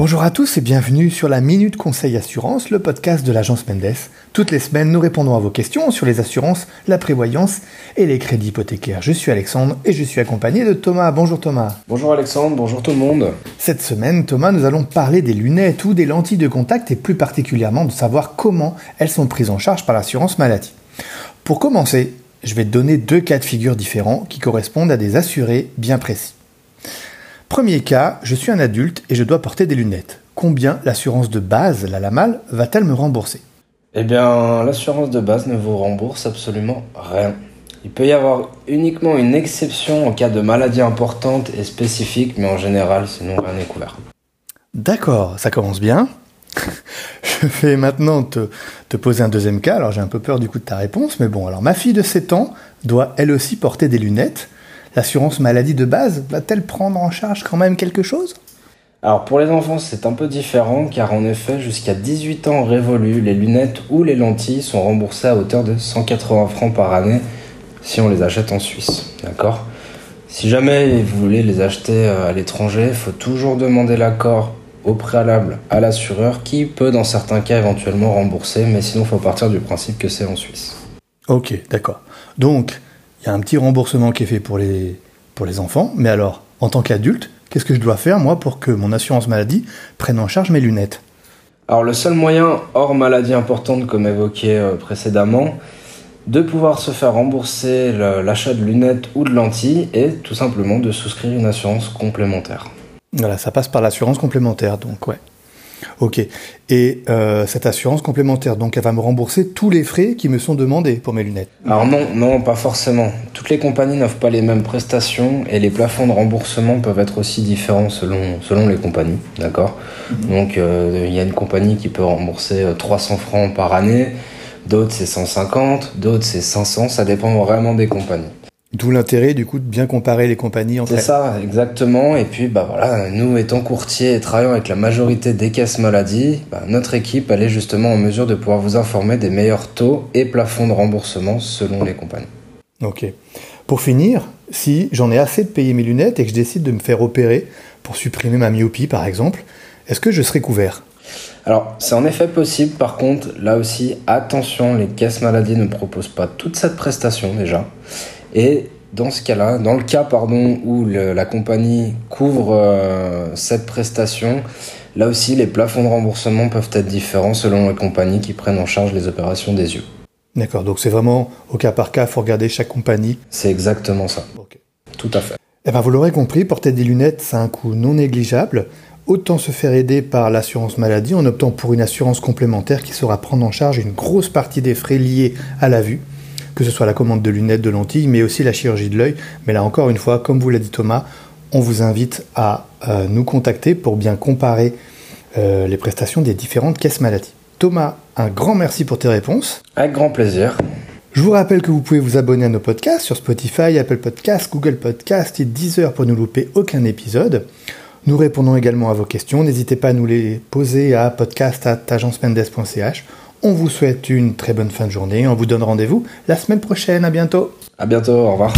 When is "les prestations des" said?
195.66-196.34